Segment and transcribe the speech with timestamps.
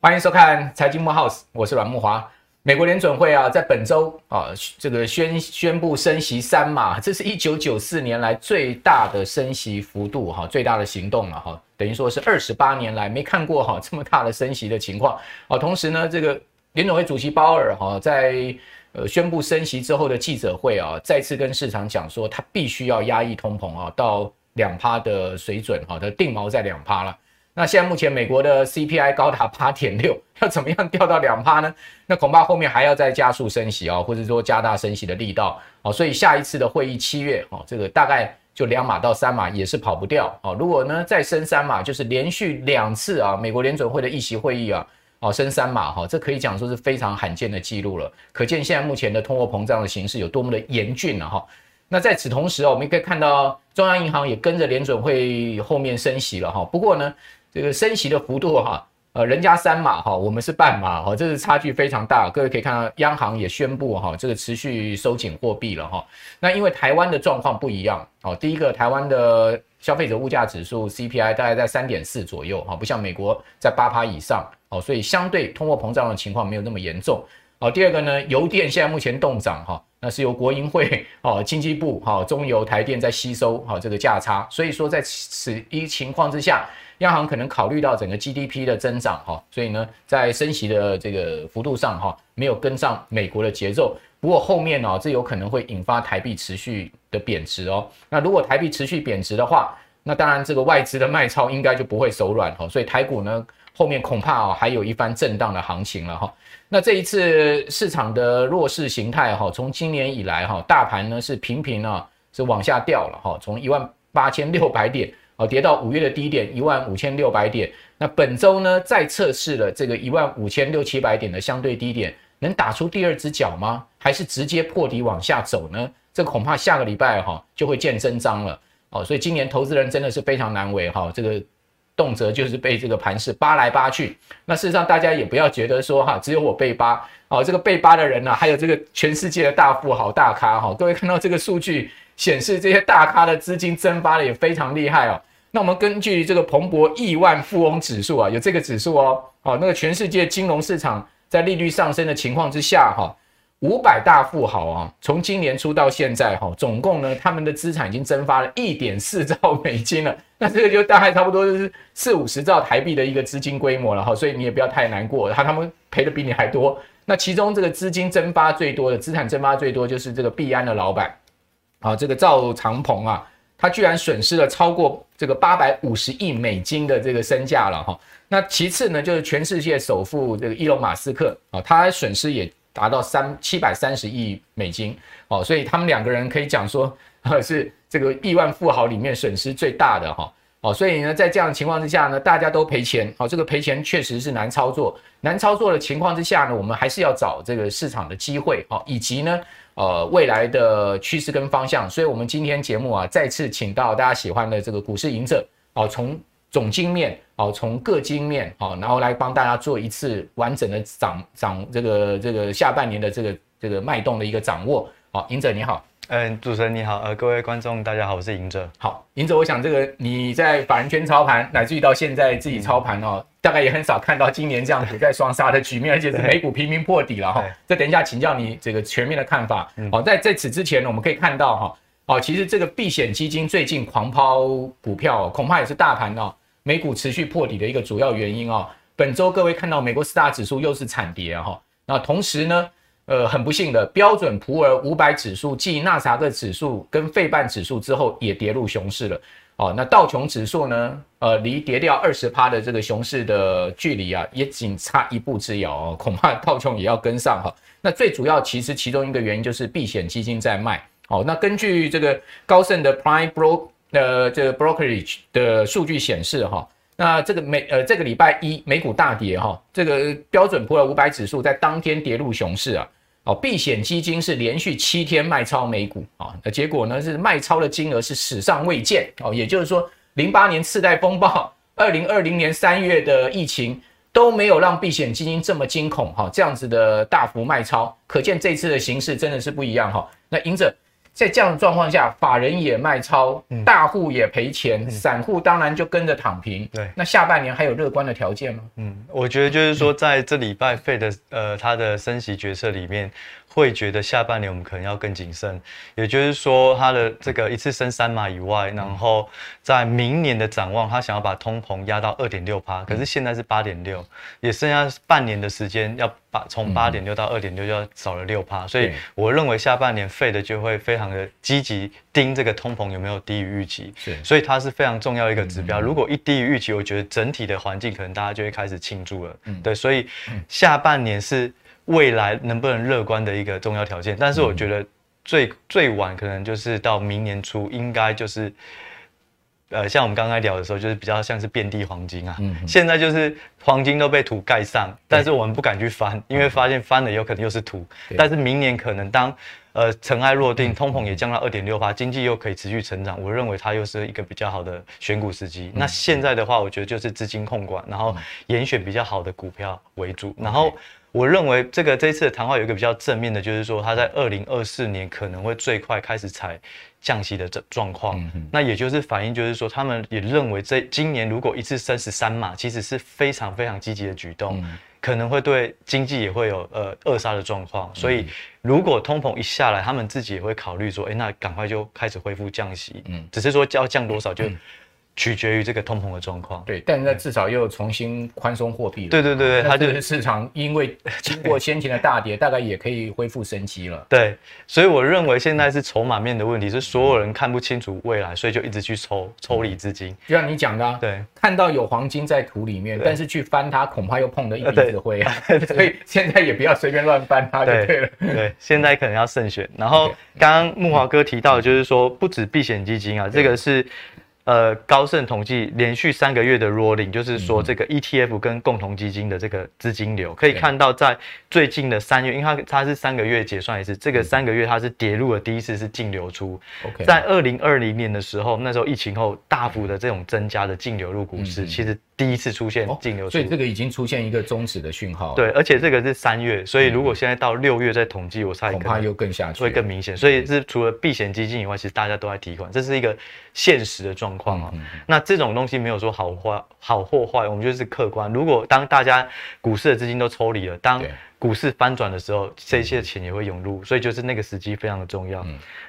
[0.00, 2.26] 欢迎收看财经慕 House，我是阮木华。
[2.62, 4.48] 美国联准会啊，在本周啊，
[4.78, 15.56] 这个宣宣布升息三码，这是一九九四年来最大的升息幅度哈，最大的行动了哈，等于说是二十八年来没看过哈这么大的升息的情况啊。
[15.56, 16.38] 同时呢，这个
[16.72, 18.54] 联准会主席鲍尔哈在
[18.98, 27.16] 呃宣布升息之后的记者会啊，再次跟市场讲说，他必须要压抑通膨啊，到两趴的水准哈，他定锚在两趴了。
[27.54, 31.72] 那现在目前美国的 CPI 高达八点六， 要怎么样掉到两趴呢？
[32.06, 35.92] 那恐怕后面还要再加速升息啊，或者说加大升息的力道啊。
[35.92, 40.52] 所以下一次的会议七月啊，这个大概就两码到三码也是跑不掉啊。
[40.52, 44.86] 如果呢再升三码，就是连续两次啊，美国联准会的议息会议啊，
[45.20, 48.12] 哦升三码哈，这可以讲说是非常罕见的记录了。
[48.32, 51.44] 可见现在目前的通货膨胀的形势有多么的严峻了哈。
[51.88, 56.64] 那在此同时哦，我们可以看到中央银行也跟着联准会后面升息了哈。
[56.64, 57.14] 不过呢。
[57.50, 62.30] 这个升息的幅度哈，呃，人家三码哈，我们是半码哈，这是差距非常大。
[62.32, 66.06] 各位可以看到，央行也宣布哈，这个持续收紧货币了哈。
[66.38, 77.24] 那因为台湾的状况不一样哦，第一个，台湾的消费者物价指数 CPI 大概在三点四左右哈，不像美国在八趴以上哦，所以相对通货膨胀的情况没有那么严重。
[77.58, 86.68] 哦，第二个呢，油电现在目前动涨哈，那是由国营会哦、经济部哈、中油、台电在吸收哈这个价差，所以说在此一情况之下。
[86.98, 93.96] 央行可能考虑到整个 GDP 的增长哈，所以呢，在升息的这个幅度上哈，没有跟上美国的节奏。
[94.18, 97.88] 不过后面呢，这有可能会引发台币持续的贬值哦。
[98.08, 102.68] 那如果台币持续贬值的话，那当然这个外资的卖超应该就不会手软哈。
[102.68, 103.46] 所以台股呢，
[103.78, 106.34] 后面恐怕啊还有一番震荡的行情了哈。
[106.68, 115.08] 那这一次市场的弱势形态哈，从今年以来哈，大盘呢是频频啊是往下掉了哈，从一万八千六百点。
[115.36, 123.86] 哦，跌到五月的低点一万五千六百点，那本周呢再测试了这个一万五千六七百点的相对低点，能打出第二只脚吗？
[123.98, 125.88] 还是直接破底往下走呢？
[126.12, 128.60] 这恐怕下个礼拜哈就会见真章了。
[128.90, 131.40] 哦，所以今年投资人真的是非常难为哈，这个
[131.98, 134.16] 动辄就是被这个盘势扒来扒去。
[134.44, 140.72] 那事实上大家也不要觉得说哈，只有我被扒哦，这个被扒的人呢，还有这个全世界的大富豪大咖哈。
[140.78, 145.20] 各位看到这个数据显示，这些大咖的资金蒸发的也非常厉害哦。
[145.50, 153.12] 那我们根据这个彭博亿万富翁指数啊，有这个指数哦，好，那个全世界金融市场在利率上升的情况之下，哈，
[153.60, 166.78] 五百大富豪啊，从今年初到现在，哈，总共呢，他们的资产已经蒸发了一点四兆美金了，那这个就大概差不多就是四五十兆台币的一个资金规模了，哈，所以你也不要太难过，他他们赔的比你还多。
[167.04, 171.12] 那其中这个资金蒸发最多的，资产蒸发最多就是这个币安的老板，
[171.80, 173.26] 啊，这个赵长鹏啊。
[173.60, 177.98] 他居然损失了超过这个八百五十亿美金的这个身价了哈。
[178.28, 184.96] 那其次呢，就是全世界首富这个伊隆马斯克啊，他损失也达到三七百三十亿美金
[185.28, 185.42] 哦。
[185.42, 186.96] 所以他们两个人可以讲说，
[187.42, 190.32] 是这个亿万富豪里面损失最大的哈。
[190.60, 193.12] 哦，所以呢，在这样的情况之下呢，大家都赔钱。
[193.18, 194.98] 哦，这个赔钱确实是难操作。
[195.20, 199.40] 难操作的情况之下呢，我们还是要找这个市场的机会哈，以及呢。
[199.74, 206.18] 呃，未来的趋势跟方向，所以我们今天节目啊，再次请到大家喜欢的这个股市赢者哦，从
[206.50, 214.88] 总经面哦，从各经面哦，然后来帮大家做一次完整的掌掌这个这个下半年的这个这个脉动的一个掌握。
[215.12, 215.84] 好，赢者你好。
[216.10, 218.66] 嗯，主持人你好，呃，各位观众大家好，我是赢者。
[218.78, 227.44] 好，赢者，我想这个你在法人圈操盘，乃至于到现在自己操盘哦，嗯、大概也很少看到今年这样子在双杀的局面，而且是美股频频破底了哈。
[227.66, 229.70] 这等一下请教你这个全面的看法。
[229.92, 231.76] 好，在在此之前呢，我们可以看到哈，哦，
[232.08, 234.48] 哦其实这个避险基金最近狂抛
[234.80, 238.66] 股票，恐怕也是大盘哦美股持续破底的一个主要原因哦。
[238.96, 242.70] 本周各位看到美国四大指数又是惨跌哈，那同时呢？
[243.04, 249.20] 呃，很不幸的，标准普尔五百指数继纳斯达克指数跟费半指数之后，也跌入熊市了。
[249.56, 251.02] 哦，那道琼指数呢？
[251.20, 257.54] 呃，离跌掉二十趴的这个熊市的距离啊，也仅差一步之遥，恐怕道琼也要跟上哈。
[257.80, 260.86] 那最主要其实其中一个原因就是避险基金在卖。
[261.08, 266.66] 哦，那根据这个高盛的 Prime Bro 呃这个 Brokerage 的数据显示哈。
[266.96, 272.88] 那这个美呃这个礼拜一美股大跌哈，这个标准普尔五百指数在当天跌入熊市啊。
[273.24, 283.78] 哦，避险基金是连续七天卖超美股啊，那结果呢是卖超的金额是史上未见哦，也就是说，零八年次贷风暴、二零二零年三月的疫情
[284.14, 290.08] 都没有让避险基金这么惊恐哈，这样子的大幅卖超，可见这次的形势真的是不一样哈。
[290.30, 290.74] 那隐者
[291.18, 296.64] 在这样的状况下，法人也卖超，大户也赔钱，散户当然就跟着躺平。
[296.72, 298.62] 对，那下半年还有乐观的条件吗？
[298.76, 303.10] 嗯，我觉得就是说，在这礼拜费的呃他的升息决策里面。
[303.50, 305.60] 会觉得下半年我们可能要更谨慎，
[305.96, 309.28] 也就是说，它的这个一次升三码以外，然后
[309.62, 314.04] 在明年的展望，他想要把通膨压到二点六趴，可是现在是八点六，
[314.40, 325.80] 也剩下半年的时间，要把从八点六到二点六就要少了六趴，所以我认为下半年 Fed 就会非常的积极盯这个通膨有没有低于预期，是，所以它是非常重要一个指标。
[325.80, 330.06] 如果一低于预期，我觉得整体的环境可能大家就会开始庆祝了，嗯，对，所以
[330.46, 331.52] 下半年是。
[331.88, 334.84] 未来能不能乐观的一个重要条件，但是我觉得
[335.24, 338.52] 最、嗯、最晚可能就是到明年初，应该就是，
[339.70, 342.36] 呃，像我们刚才聊的时候，就是比较像是遍地黄金啊。
[342.40, 342.54] 嗯。
[342.66, 347.86] 现在就是黄金都被土盖上，但是我们不敢去翻，因为发现翻了有可能又是土。
[348.18, 349.34] 但是明年可能当
[349.72, 355.72] 呃尘埃落定，通膨也降到二点六八，经济又可以持续成长，我认为它又是一个比较好的选股时机。
[355.74, 358.14] 那现在的话，我觉得就是资金控管，然后
[358.48, 360.70] 严选比较好的股票为主，然后。
[361.12, 366.60] 我认为这个这一次的谈话有一个比较正面的，就是说他在二零二四年可能会最快开始采
[367.00, 378.26] 降息的这状况，嗯、那也就是反映就是说他们也认为这今年如果一次升十三码，其实是非常非常积极的举动，嗯、可能会对经济也会有呃扼杀的状况，所以
[378.60, 384.44] 如果通膨一下来，他们自己也会考虑说，哎，那赶快就开始恢复降息，嗯，只是说要降多少就。
[384.44, 384.58] 嗯
[385.18, 389.10] 取决于这个通膨的状况，对，但是至少又重新宽松货币了。
[389.10, 394.06] 对对对对，它就是市场，因为 经过先前的大跌，大概也可以恢复生机了。
[394.08, 394.36] 对，
[394.68, 400.16] 所以我认为现在是筹码面的问题，是所有人看不清楚未来，所以就一直去抽抽离资金。
[400.28, 405.34] 就像你讲的，啊，对，看到有黄金在土里面，但是去翻它，恐怕又碰得一鼻子灰啊。
[405.66, 408.08] 所以现在也不要随便乱翻它就对了。
[408.20, 409.68] 对，现在可能要慎选。
[409.76, 413.84] 然后 刚刚木华哥提到的就是说，不止避险基金啊，这个是。
[414.48, 421.14] 呃，高盛统计连续三个月的 rolling，就是说这个 ETF 跟共同基金的这个资金流，可以看到在
[421.50, 426.58] 最近的三月，因为它它是三个月结算一次，这个三个月它是跌入了第一次是净流出。
[427.04, 431.94] 在二零二零年的时候，那时候疫情后大幅的这种增加的净流入股市，其实。
[432.18, 435.36] 第一次出现净流出，所以这个已经出现一个终止的讯号。
[435.36, 440.16] 对，而且这个是三月，所以如果现在到六月再统计，我猜恐怕又更下去，会更明显。
[440.16, 443.16] 所以是除了避险基金以外，其实大家都在提款，这是一个
[443.58, 444.72] 现实的状况啊。
[445.04, 448.32] 那这种东西没有说好坏好或坏，我们就是客观。
[448.32, 449.26] 如果当大家
[449.60, 451.02] 股市的资金都抽离了，当
[451.40, 455.44] 股市翻转的时候，这些钱也会涌入，所以就是那个时机非常的重要。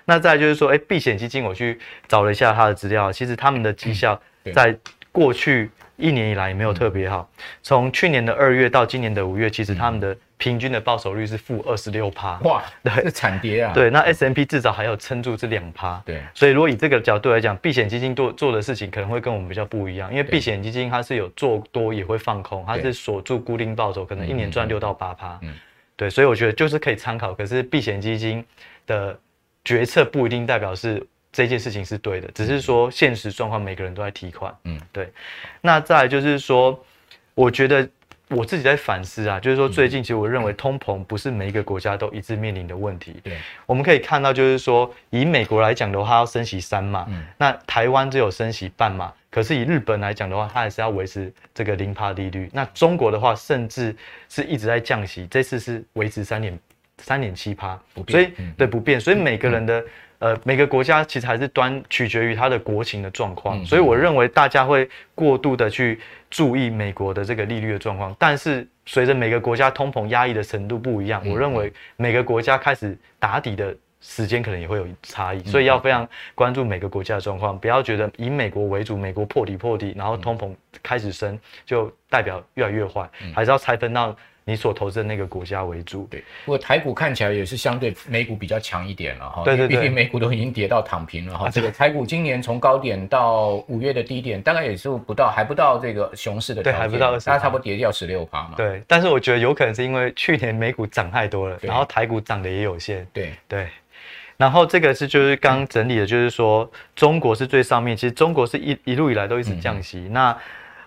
[0.05, 4.19] 那再就是说，哎，避险基金我去找了一下它的资料，其实他们的绩效
[4.55, 4.75] 在
[5.11, 5.69] 过去。
[6.01, 7.29] 一年以来也没有特别好，
[7.61, 12.39] 从去年的二月到今年的五月，其实他们的平均的报酬率是负二十六趴。
[12.39, 13.71] 哇， 对，是惨跌啊。
[13.71, 16.01] 对，那 S&P 至少还有撑住这两趴。
[16.03, 25.37] 对，所以如果以这个角度来讲，避险基金做做的事情可能会跟我们比较不一样，因为避险基金它是有做多也会放空，它是锁住固定报酬，可能一年赚六到八趴。
[25.43, 25.53] 嗯，
[25.95, 28.43] 对，所以我觉得就是可以参考，可是避险基金
[28.87, 29.15] 的
[29.63, 31.05] 决策不一定代表是。
[31.31, 34.51] 这件事情是对的，只是说现实状况，每个人都在提款。
[34.63, 35.13] 嗯，对。
[35.61, 36.83] 那再来就是说，
[37.35, 37.87] 我觉得
[38.29, 43.19] 我自己在反思啊，就是说最近其实我认为通膨不是每一个国家都一致面临的问题。
[43.23, 49.11] 对，我们可以看到就是说，以美国来讲的话，它要升息三嘛，嗯，那台湾只有升息半嘛。
[49.31, 52.49] 可是以日本来讲的话，它还是要维持这个零趴利率。
[52.53, 53.95] 那中国的话，甚至
[54.27, 56.59] 是一直在降息，这次是维持三点
[56.97, 58.99] 三点七趴，所以对不变。
[58.99, 59.83] 所以每个人的。
[60.19, 65.97] 呃，每个国家其实还是端取决于它的国情的状况，所以我认为大家会过度的去
[66.29, 84.13] 注意美国的这个利率的状况，但是随着每个国家通膨压抑的程度不一样，我认为每个国家开始打底的时间可能也会有差异，所以要非常关注每个国家的状况，不要觉得以美国为主，美国破底破底，然后通膨开始升就代表越来越坏，还是要拆分到。
[84.49, 86.23] 你所投资的那个国家为主，对。
[86.45, 89.43] 不过台股看起来也是相对美股比较强一点了哈。
[89.45, 89.77] 对对对。
[89.77, 91.49] 毕竟美股都已经跌到躺平了哈。
[91.49, 96.63] 这个台股今年从高点到五月的低点，大概也是不到，还不到这个熊市的。
[96.63, 97.17] 对，还不到。
[97.19, 98.55] 它差不多跌掉十六趴嘛。
[98.57, 98.81] 对。
[98.87, 103.05] 但是我觉得有可能是因为去年美股涨太多了，然后台股涨的也有限。
[103.13, 103.67] 对对。
[104.37, 109.99] 然后这个是就是刚整理的，就是说中国是最上面，其实中国是一一路以来都一直降息。
[110.11, 110.35] 那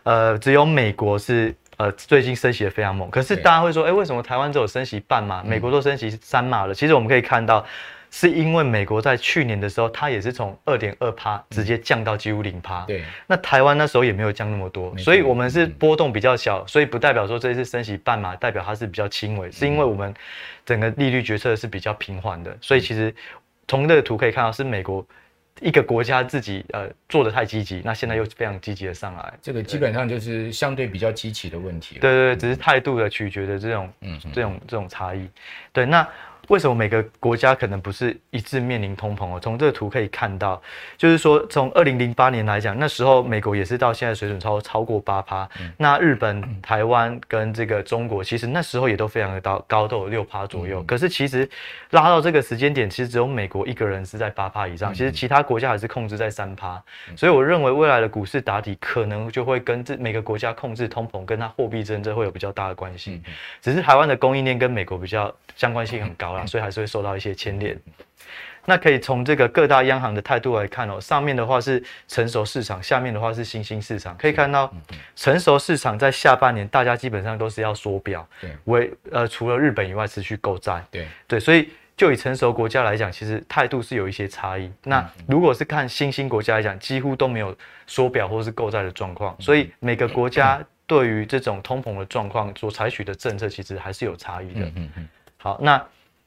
[0.03, 1.55] 呃，只有美国是。
[1.83, 6.73] 呃，最近升息的非常猛，可是大家会说，哎、欸，为什么台湾只有升息半码，美国都升息三码了？
[6.73, 7.67] 其实我们可以看到，
[8.09, 12.85] 是因为美国在去年的时候，它也是从二点二趴直接降到几乎零趴。
[12.87, 20.15] 对，那台湾那时候也没有降那么多，所以我们是波动比较小，所以不代表说这一次升息半码代表它是比较轻微，是因为我们
[20.65, 23.13] 整个利率决策是比较平缓的，所以其实。
[23.69, 25.07] 从这个图可以看到，是美国
[25.61, 31.99] 一个国家自己呃做的太积极，那现在又非常积极的上来，这个基本上就是相对比较积极的问题。
[32.01, 35.29] 对对对，只是态度的取决的这种嗯这种这种差异。
[35.73, 36.09] 对，那。
[36.49, 39.41] 为什么每个国家可能不是一致面临通膨哦？
[39.41, 40.61] 从这个图可以看到，
[40.97, 45.49] 就是说从二零零八年来讲，那时候美国也是到现在水准超超过八趴。
[45.77, 50.83] 那日本、台湾跟这个中国，其实那时候也都非常的高，高都有六趴左右。
[50.83, 51.49] 可是其实
[51.91, 56.83] 拉到这个时间点，其实只有美国一个人是在八趴以上，其实其他国家还是控制在三趴。
[57.17, 63.23] 所以我认为未来的股市打底可能就会跟这每个国家控制通膨，跟它货币政策会有比较大的关系。
[63.61, 66.32] 只是台湾的供应链跟美国比较相关性很高。
[66.47, 67.79] 所以还是会受到一些牵连。
[68.65, 74.17] 那可以从这个各大央行的态度来看哦，上面的话是成熟市场，下面的话是新兴市场。
[74.17, 74.73] 可以看到，
[75.17, 81.41] 成熟市场在下半年大家基本上都是要缩表，对，为呃除了日本以外持续购债，对对。
[81.41, 84.71] 所以就以成熟国家来讲，其实态度是有一些差异。
[84.85, 87.53] 那如果是看新兴国家来讲，几乎都没有
[87.89, 89.35] 缩表或是购债的状况。
[89.41, 94.67] 所以每个国家对于这种通膨的状况所采取的政策，其实还是有差异的。
[94.77, 95.09] 嗯嗯。
[95.37, 95.85] 好，那。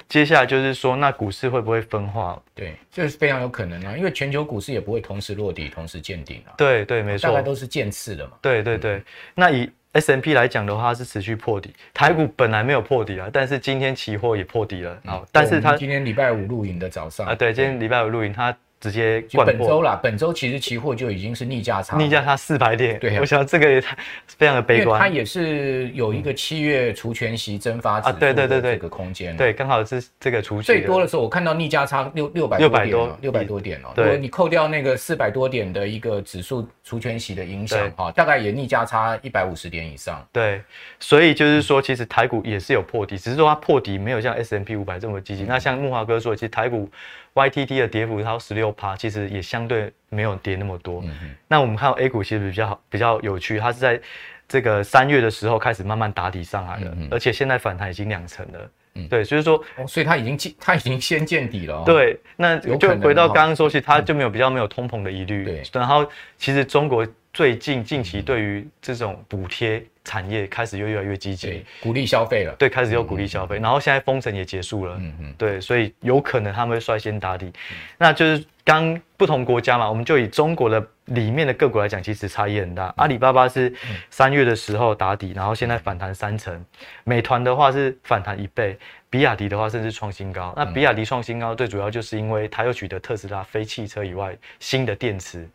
[0.07, 2.41] 接下来就是说，那股市会不会分化？
[2.53, 6.53] 对，这是非常有可能啊，因为全球股市也不会同时落底、同时见顶啊。
[6.57, 8.33] 对对，没错，大概都是渐次的嘛。
[8.41, 9.01] 对对对，
[9.33, 11.74] 那以 S&P 来讲的话，是持续破底。
[11.93, 15.00] 台股本来没有破底啊，但是今天期货也破底了。
[15.05, 18.55] 好，但是它今天礼拜五录影的早上啊，对，今天礼拜五录影它。
[18.86, 23.00] 直接本周啦，本周其实期货就已经是逆价差，逆价差四百点。
[23.00, 25.01] 对，我想这个也太非常的悲观。
[25.01, 29.36] 它也是有一个七月除权息蒸发啊，对对对对，这个空间。
[29.36, 33.89] 对，刚好是这个除最多的时候，我看到逆价差六六百六百多六百多点哦。
[33.96, 40.24] 对，你扣掉那个四百多点的一个指数除权息的影响哈，大概也逆价差一百五十点以上。
[40.32, 40.62] 对，
[41.00, 45.44] 所以就是说，其实台股也是有破底，只是说它破底没有像 S M P 五百这么积极。
[45.44, 46.88] 那像木华哥说，其实台股。
[47.36, 51.01] YTD 的跌幅超十六趴，其实也相对没有跌那么多。
[51.04, 54.00] 嗯、哼那我们看到 A 股其实比较好，比较有趣，它是在
[54.48, 58.72] 这个三月的时候开始慢慢打底上来了，嗯、而且现在反弹已经两成了。
[58.94, 61.84] 嗯、对，所以说，哦、所以它已经见，它已经先见底了、哦。
[61.86, 65.44] 对，那就回到刚刚说起，它就没有比较没有通膨的疑虑。
[65.44, 69.86] 对，然后其实中国最近近期对于这种补贴。
[70.05, 72.55] 产业开始又越来越积极，鼓励消费了。
[72.57, 74.95] 对，开始又鼓励消费，嗯、然后现在封城也结束了。
[75.00, 75.33] 嗯嗯。
[75.38, 77.47] 对，所以有可能他们会率先打底。
[77.47, 82.88] 嗯、那就是刚不同国家嘛，我们就以中国的里面的个股来讲，其实差异很大。
[82.89, 83.74] 嗯、阿里巴巴是
[84.12, 86.63] 三月的时候打底，然后现在反弹三成。
[87.03, 88.77] 美团的话是反弹一倍，
[89.09, 90.53] 比亚迪的话甚至创新高。
[90.55, 95.50] 那比亚迪创新高，最主要就是因为它又取得特斯拉非汽车以外新的电池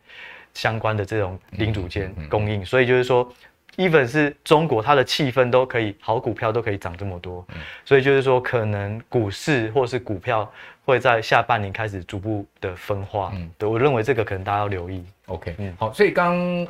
[0.53, 3.31] 相关的这种零组件供应，所以就是说。
[3.77, 10.51] Even 是中国，它的气氛都可以，好股票都可以涨这么多，嗯、所以就是说，可能股市或是股票
[10.85, 13.31] 会在下半年开始逐步的分化。
[13.33, 15.03] 嗯，对，我认为这个可能大家要留意。
[15.27, 16.67] OK，嗯，好，所以刚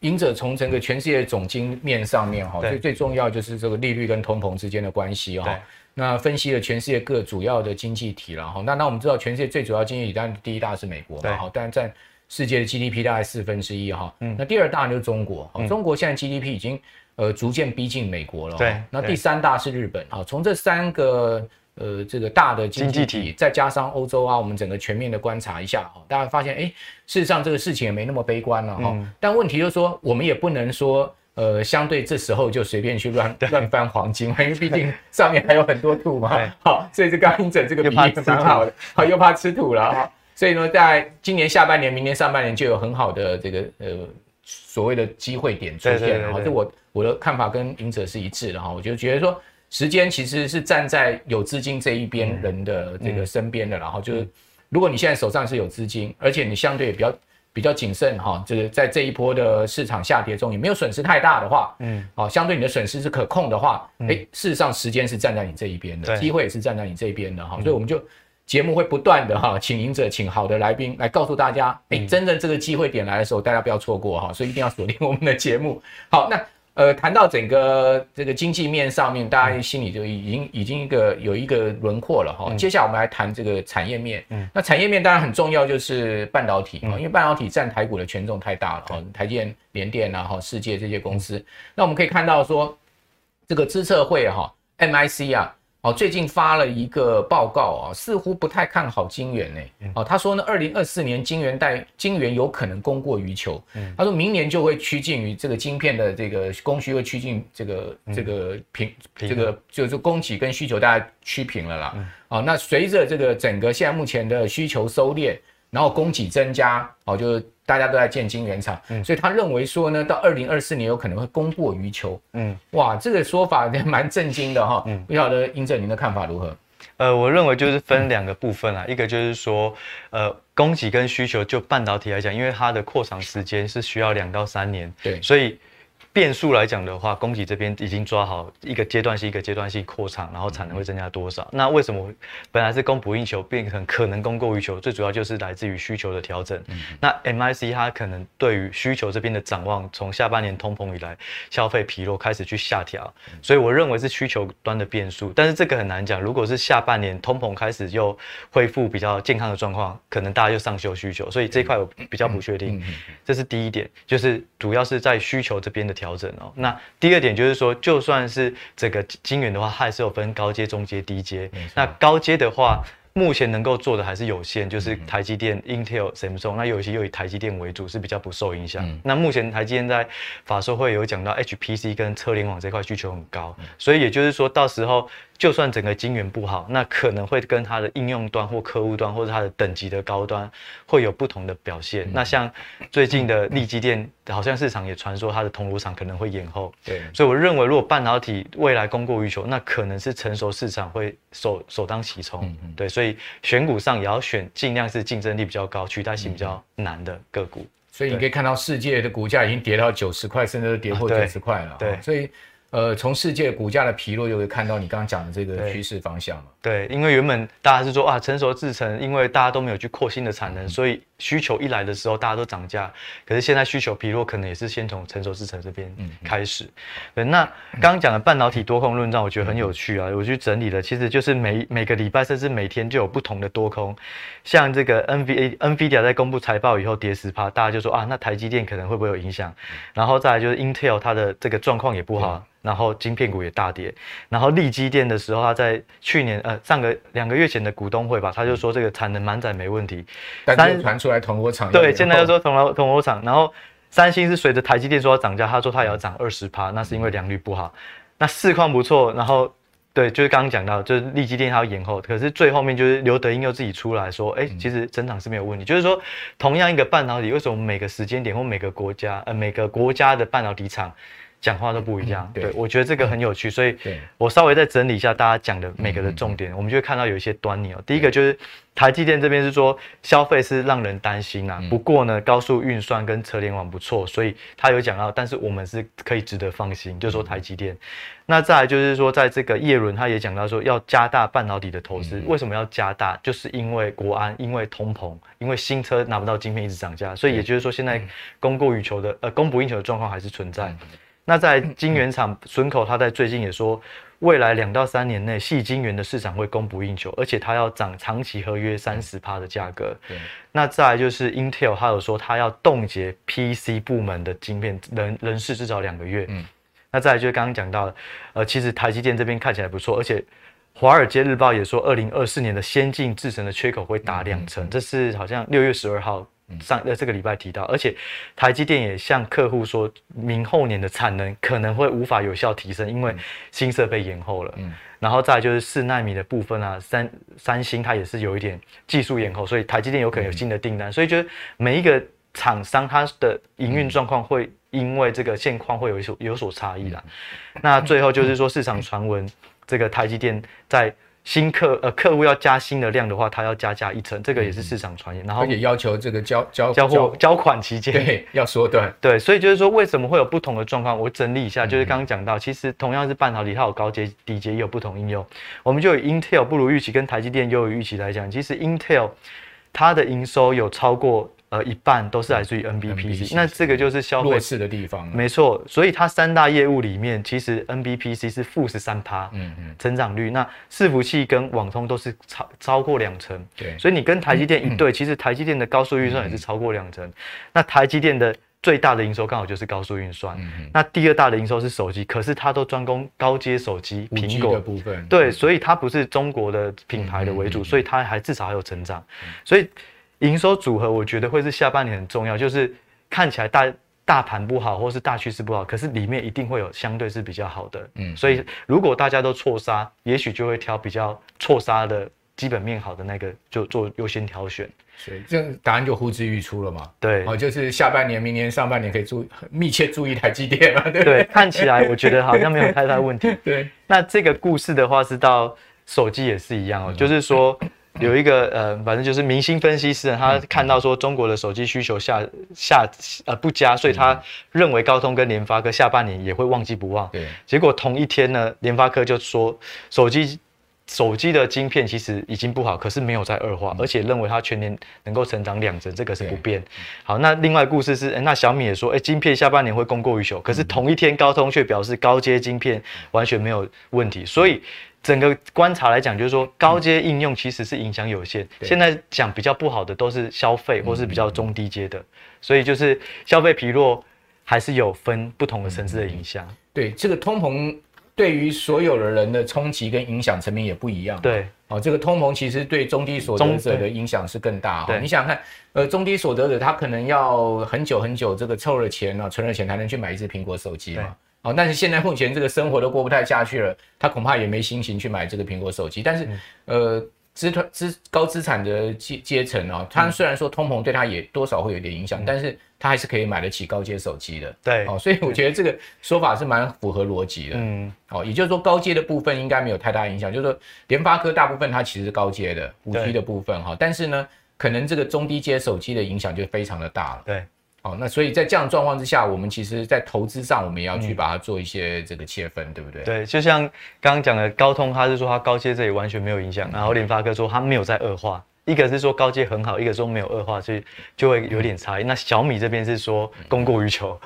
[0.00, 5.58] 赢者从整个全世界总经面上面哈，最、嗯、最重要就是这个利率跟通膨之间的关系哈。
[5.94, 8.62] 那分析了全世界各主要的经济体了哈。
[8.64, 11.92] 那那我们知道全世界最主要经济体，当然第一大是美国嘛，好对，但在
[12.32, 16.80] 世界的 GDP 大概四分之一哈，嗯，那第二大就是中国，嗯、中国现在 GDP 已经
[17.16, 26.60] 呃逐渐逼近美国了，对，那第三大是日本，好，从这三个呃这个大的经济体，再加上欧洲啊，我们整个全面的观察一下哈，大家发现哎，
[27.06, 36.50] 事实上这个事情也没那么悲观了哈，嗯、但问题就是说，我们也不能说呃相对这时候就随便去乱乱翻黄金，因为毕竟上面还有很多土嘛，对。
[36.64, 40.10] 好，所以这刚刚讲这个比喻蛮好的，好，又怕吃土了哈。
[40.34, 43.86] 所以呢，在今年下半年、明年上半年就有很好的这个呃
[44.42, 46.40] 所谓的机会点出现了哈。
[46.40, 48.72] 这我我的看法跟赢者是一致的哈。
[48.72, 54.26] 我就觉得说，时间其实是站在有资金这一边人的这个身边的，然后就是
[54.68, 57.14] 如果你现在手上是有资金，而且你相对也比较
[57.52, 67.60] 比较谨慎哈，就是在这一波的市场下跌中也没有损失太大的话，嗯，好，相对你的损失是可控的话，哎，事实上时间是站在你这一边的，机会也是站在你这一边的哈。
[67.60, 68.02] 所以我们就。
[68.44, 75.80] 节目会不断的哈，请赢者，请好的来宾来告诉大家，哎、欸，真正这个机会点来的时候，大家不要错过哈，所以一定要锁定我们的节目。
[76.10, 76.44] 好，那
[76.74, 82.46] 呃，谈到整个这个经济面上面，大家心里就已经已经一个有一个轮廓了哈。
[82.50, 91.44] 嗯、接下来我们来谈这个产业面，嗯，那产业面当然很重要，就是半导体啊，嗯、因为半导体占台股的权重太大了台积电、联电啊，哈，世界这些公司，嗯、
[91.74, 92.76] 那我们可以看到说，
[93.46, 95.54] 这个资策会哈，MIC 啊。
[95.82, 99.90] 哦，最近发了一个报告啊，似乎不太看好金元呢。
[99.96, 103.60] 哦，他说呢，二零二四年金元带晶圆有可能供过于求。
[103.74, 111.94] 嗯，他说明年就会趋近于这个晶片的这个供需会趋近这个这个平这个就是供给跟需求大家趋平了啦。
[112.28, 115.36] 哦，那随着这个整个现在目前的需求收敛，
[115.70, 117.44] 然后供给增加，哦，就是。
[117.72, 126.54] 大家都在建晶圆厂，嗯，所以他认为说呢，到二零二四年有可能会供过于求，嗯，哇，这个说法 蛮震惊的哈，嗯，不晓得英正您的看法如何？
[126.98, 129.74] 呃，我认为就是分两个部分啊，一个就是说，
[130.10, 135.58] 呃，供给跟需求，就半导体来讲，因为它的扩厂时间是需要两到三年，对，所以。
[136.12, 141.48] 变数来讲的话，供给这边已经抓好一个阶段性、一个阶段性扩产，然后产能会增加多少？
[141.52, 142.12] 那为什么
[142.50, 144.78] 本来是供不应求，变成可能供过于求？
[144.78, 146.62] 最主要就是来自于需求的调整。
[147.00, 151.16] 那 MIC 它可能对于需求这边的展望，从下半年通膨以来
[151.48, 155.32] 消费疲弱开始去下调，所以我认为是需求端的变数。
[155.34, 158.14] 但是这个很难讲，如果是下半年通膨开始又
[158.50, 162.82] 恢复比较健康的状况，可能大家又上修需求，所以这块我比较不确定。
[163.24, 166.01] 这是第一点，就是主要是在需求这边的。
[166.02, 171.48] 调整哦，那第二点就是说，就算是这个晶圆的话，还是有分高阶、中阶、低阶。
[171.76, 172.82] 那高阶的话，
[173.12, 178.84] 目前能够做的还是有限，就是台积电、Intel、Samsung，那有些又以台积电为主，是比较不受影响。
[179.04, 180.04] 那目前台积电在
[180.44, 185.08] 法说会有讲到 HPC 跟车联网这块需求很高，所以也就是说到时候。
[185.42, 190.48] 就算整个晶圆不好，那可能会跟它的应用端或客户端或者它的等级的高端
[190.86, 192.04] 会有不同的表现。
[192.04, 192.48] 嗯、那像
[192.92, 196.72] 最近的力积电，好像市场也传说它的铜炉厂可能会延后。
[196.84, 202.56] 对，所以我认为如果半导体未来供过于求，那可能是成熟市场会首首当其冲。
[202.76, 207.66] 对，所以选股上也要选尽量是竞争力比较高、取代性比较难的个股。
[207.90, 211.74] 所以你可以看到世界的股价已经跌到九十块，甚至都跌破九十块了。
[211.80, 212.30] 对，所以。
[212.72, 216.44] 呃，从世界股价的疲弱，就会看到你刚刚讲的这个趋势方向嘛。
[216.62, 222.92] 对，因为原本大家是说啊，成熟制程，因为大家都没有去扩新的产能，嗯、所以需求一来的时候，大家都涨价。
[223.24, 226.68] 可是现在需求疲弱，可能也是先从成熟市场这边开始。
[227.14, 227.44] 对，那
[227.80, 230.08] 刚刚讲的半导体多空论战，我觉得很有趣啊。
[230.08, 233.94] 嗯、我去整理了，其实就是每每个礼拜，甚至每天就有不同的多空。
[234.42, 239.48] 像这个 NVA、NVIDIA 在公布财报以后跌十趴，大家就说啊，那台积电可能会不会有影响？
[239.50, 239.56] 嗯、
[239.94, 242.34] 然后再来就是 Intel 它的这个状况也不好。
[242.34, 243.92] 嗯然后晶片股也大跌，
[244.28, 250.06] 然后力积电的时候，他在去年呃上个两个月前的股东会吧，他就说这个产能满载没问题，
[250.44, 253.52] 但是传出来铜锣厂对，现在又说铜锣铜锣厂，然后
[253.90, 257.72] 三星是随着台积电说要涨价，他说他也要涨二十趴，那是因为良率不好，
[258.18, 259.52] 那市况不错，然后
[259.92, 266.00] 对，就是刚刚讲到就是力积电它要延后，可是最后面就是刘德英又自己出来说，哎，其实增长是没有问题，就是说
[266.38, 270.90] 同样一个半导体，为什么每个时间点或每个国家呃每个国家的半导体厂？
[271.42, 273.76] 讲话都不一样，嗯、对，对我觉得这个很有趣，所以
[274.16, 277.82] 我稍微再整理一下大家讲的每个的重点，嗯、我们就会看到有一些端倪哦。
[277.84, 278.38] 第一个就是
[278.74, 287.74] 台积电这边是说消费是让人担心啊，嗯、不过呢高速运算跟车联网不错，所以他有讲到，但是我们是可以值得放心，就是说台积电。
[287.74, 287.78] 嗯、
[288.26, 293.18] 那再来就是说在这个叶伦他也讲到说要加大半导体的投资，嗯、为什么要加大？
[293.20, 298.00] 就是因为国安，因为通膨，因为新车拿不到晶片一直涨价，所以也就是说现在
[298.38, 300.72] 供过于求的呃供不应求的状况还是存在。
[301.22, 303.80] 嗯那在晶圆厂，顺口他在最近也说，
[304.18, 309.96] 未来两到三年内，细晶圆的市场会供不应求，而且它要涨长期合约三十趴的价格。
[310.08, 310.18] 对。
[310.50, 316.26] 那再来就是 Intel，他有说他要冻结 PC 部门的晶片人人事至少两个月。
[316.28, 316.44] 嗯。
[316.90, 317.94] 那再来就是刚刚讲到的，
[318.32, 320.22] 呃，其实台积电这边看起来不错，而且
[320.74, 326.26] 华尔街日报也说，二零二四年的先进制程的缺口会达两成，这是好像六月十二号。
[326.60, 327.94] 上呃这个礼拜提到，而且
[328.34, 333.14] 台积电也向客户说明后年的产能可能会无法有效提升，因为
[333.50, 334.54] 新设备延后了。
[334.56, 340.92] 嗯，然后再就是四纳米的部分啊，三三星它也是有一点技术延后，所以台积电有可能有新的订单。
[340.92, 342.02] 所以就是每一个
[342.34, 347.02] 厂商它的营运状况会因为这个现况会有所有所差异啦。
[347.60, 349.28] 那最后就是说市场传闻
[349.66, 350.94] 这个台积电在。
[351.24, 355.24] 新客呃客户要加新的量的话，他要加价一成，这个也是市场传言。
[355.24, 358.92] 然后也要求这个交交交货交款期间对要缩短。
[359.00, 360.98] 对，所以就是说为什么会有不同的状况？
[360.98, 365.24] 我整理一下，就是刚刚讲到，其实同样是半导体，它有高阶、低阶，也有不同应用。
[365.62, 369.10] 我们就以 Intel 不如预期跟台积电优于预期来讲，其实 Intel
[369.72, 371.30] 它的营收有超过。
[371.52, 375.06] 呃，一半都是来自于 NBPC，那这个就是消费弱势的地方。
[375.14, 380.30] 没错，所以它三大业务里面，其实 NBPC 是负十三趴，嗯嗯，成长率。
[380.30, 383.76] 那伺服器跟网通都是超超过两成，对。
[383.76, 387.12] 所以你跟台积电一对，其实台积电的高速运算也是超过两成。
[387.52, 390.34] 那台积电的最大的营收刚好就是高速运算，
[390.72, 399.68] 那第二大的营收是手机，可是它都专攻高阶手机，苹果的部分，对，所以它不是中国的品牌的为主，嗯、所以它还至少还有成长，嗯、所以
[400.22, 402.74] 营收组合我觉得会是下半年很重要，就是
[403.08, 403.72] 看起来大
[404.04, 412.10] 大盘不好或是大趋势不好，可是里面一定会有相对是比较好的，嗯，所以如果大家都错杀，也许就会挑比较错杀的。
[412.34, 416.90] 基本面好的那个就做优先挑选，所以这答案就呼之欲出了嘛。
[416.98, 420.80] 对，哦，就是下半年、明年上半年可以注 密切注意台积电嘛。
[420.90, 423.36] 对，对，看起来我觉得好像没有太大问题。
[423.44, 425.54] 对，那这个故事的话是到
[425.86, 427.56] 手机也是一样哦，嗯、就是说
[428.00, 432.22] 有一个呃，反正就是明星分析师，他看到说中国的手机需求下
[432.54, 432.88] 下
[433.26, 437.08] 呃不佳，所以他认为高通跟联发科下半年也会旺季不旺。
[437.12, 439.58] 对，结果同一天呢，联发科就说
[439.90, 440.38] 手机。
[440.92, 446.62] 手机的晶片其实已经不好，可是没有在恶化，而且认为它全年能够成长两成，这个是不变。
[447.02, 454.26] 好，那另外故事是，那小米也说，哎，晶片下半年会供过于求，可是同一天高通却表示高阶晶片完全没有问题。
[454.26, 454.60] 所以
[455.02, 458.46] 整个观察来讲，就是说高阶应用其实是影响有限。
[458.60, 462.04] 现在讲比较不好的都是消费或是比较中低阶的，
[462.42, 464.04] 所以就是消费疲弱
[464.44, 466.46] 还是有分不同的层次的影响。
[466.74, 467.74] 对，这个通膨。
[468.22, 471.20] 对于所有的人的冲击跟影响层面也不一样。
[471.20, 474.84] 对，哦，这个通膨其实对中低所得者的影响是更大。
[474.84, 481.16] 哦，你想想看，呃，中低所得者他可能要很久很久这个凑了钱啊，存了钱才能去买一只苹果手机嘛。
[481.42, 486.00] 哦，但是现在目前这个生活都过不太下去了，他恐怕也没心情去买这个苹果手机。
[486.00, 486.28] 但是，
[486.66, 487.04] 呃。
[487.34, 494.54] 资团资高资产的阶阶层哦，他虽然说通膨对他也多少会有点影响，嗯、但是他还是可以买得起高阶手机的。
[494.62, 497.56] 对，哦，所以我觉得这个说法是蛮符合逻辑的。
[497.56, 507.22] 嗯，哦，也就是说高阶的部分应该没有太大影响，就是说联发科大部分它其实是高阶的五 G 的部分哈，对但是呢，可能这个中低阶手机的影响就非常的大了。
[507.24, 507.44] 对。
[507.82, 513.02] 哦，那所以在这样的状况之下，我们其实，在投资上，我们也要去把它做一些这个切分，嗯、对不对？
[513.02, 513.60] 对，就像
[514.00, 520.80] 刚刚讲的高通，他是说他高阶这里完全没有影响，然后联发科说它没有在恶化，一个是说高阶很好，一个说没有恶化，所以
[521.16, 522.04] 就会有点差异。
[522.04, 524.16] 嗯、那小米这边是说供过于求，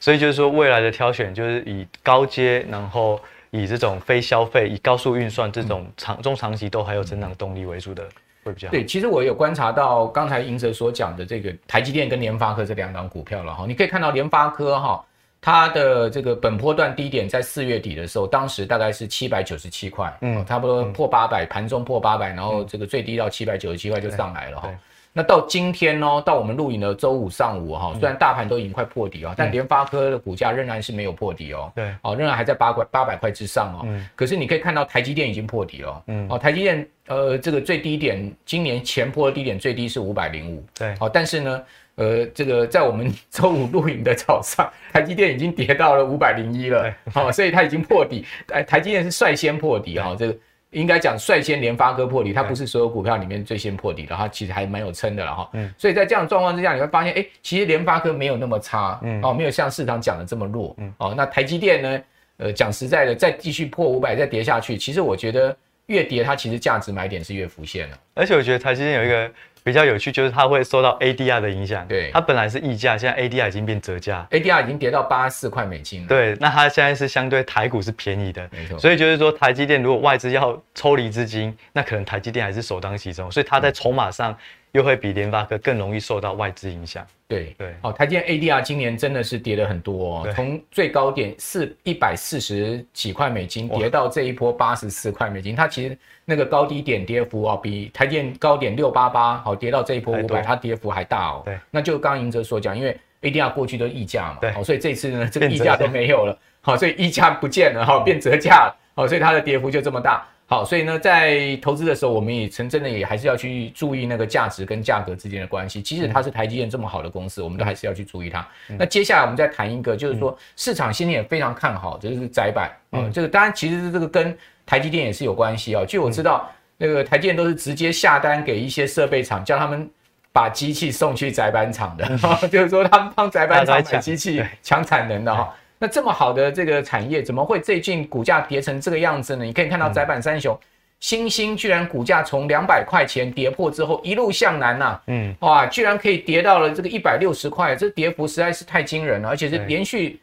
[0.00, 3.20] 所以就是说未来的挑选就是以高阶，然后
[3.52, 8.04] 以这种非消费、以高速运算这种长中长期都还有增长动力为主的。
[8.44, 15.04] 会比较对，其实我有观察到刚才银哲所讲的这个台积电跟联发科这两档股票了哈，你可以看到联发科哈，
[15.40, 24.70] 它的这个本波段低点在四月底的时候，当时大概是七百九十七块，嗯，差不多破八百，盘中破八百，然后这个最低到七百九十七块就上来了哈。
[25.16, 31.70] 那到今天呢，到我们录影的周五上午哈，虽然大盘都已经快破底啊，但联发科的股价仍然是没有破底哦。
[31.72, 33.86] 对，哦，仍然还在八块八百块之上哦。
[33.86, 34.04] 嗯。
[34.16, 36.02] 可是你可以看到台积电已经破底了。
[36.08, 36.26] 嗯。
[36.28, 40.66] 哦，台积电呃，这个最低点今年前波的低点最低是五百零五。
[40.76, 40.92] 对。
[40.98, 41.62] 哦，但是呢，
[41.94, 46.92] 呃，这个在我们 周五录影的早上，台积电已经跌到了五百零一了。
[47.12, 48.26] 好，所以它已经破底。
[48.48, 50.36] 哎，台积电是率先破底哈，这个。
[50.74, 55.48] 应该讲率先联发科破底，它不是所有股票里面最先破底的，它其实还蛮有撑的了哈。
[55.54, 62.02] 嗯，所以在这样的状况之下，你会发现，哎，其实联发科没有那么差，嗯，哦，没有像市场讲的这么弱，嗯，哦，那台积电呢，
[62.36, 65.56] 呃，讲实在的，再继续破五百再跌下去，其实我觉得
[65.86, 67.98] 越跌它其实价值买点是越浮现了。
[68.14, 69.30] 而且我觉得台积电有一个。
[69.64, 76.06] 比较有趣就是它会受到 ADR 的影响，对，它本来是溢价，现在 ADR 已经变折价，ADR 已经跌到八十四块美金了。
[76.06, 78.78] 对，那它现在是相对台股是便宜的，没错。
[78.78, 84.36] 所以就是说台积电如果外资要抽离资金，那可能台积电还是首当其冲，所以它在筹码上。
[84.74, 87.06] 又会比联发科更容易受到外资影响。
[87.28, 101.42] 对对，哦，台积电 ADR 今年真的是跌了很多哦，从最高点四一百四十几块美金跌到这一波八十四块美金，它其实那个高低点跌幅啊，比台积电高点六八八好跌到这一波五百，它跌幅还大哦。
[101.44, 110.26] 对，那就刚刚盈哲所讲，因为 ADR 过去都溢价嘛，对，所以这次呢这个溢价都没有了，好，所以溢价不见了哈，变折价了，好，所以它的跌幅就这么大。
[110.54, 115.82] 好，所以呢，在投资的时候，我们也真真的也还是要去注意那个价值跟价格之间的关系。
[115.82, 118.46] 即使它是台积电这么好的公司，我们都还是要去注意它。
[118.68, 122.70] 嗯、那接下来我们再谈一个，就是说市场心里也非常看好，就是窄板。
[122.92, 124.32] 嗯，这个当然其实这个跟
[124.64, 125.84] 台积电也是有关系啊。
[125.84, 129.90] 据我知道，那个台积电都是直接下单给一些设备厂，叫他们
[130.30, 135.52] 把机器送去载板厂的，嗯、 就是说他们帮载板厂买机器抢产能的哈。
[135.84, 139.44] 那这么好的这个产业，怎么会最近股价跌成这个样子呢？
[139.44, 140.58] 你可以看到窄板三雄，
[140.98, 150.18] 欣兴、嗯、居然股价从两百块钱跌破之后一路向南呐、啊，嗯，哇，居然可以跌到了这个一百六十块，这跌幅实在是太惊人了，而且是连续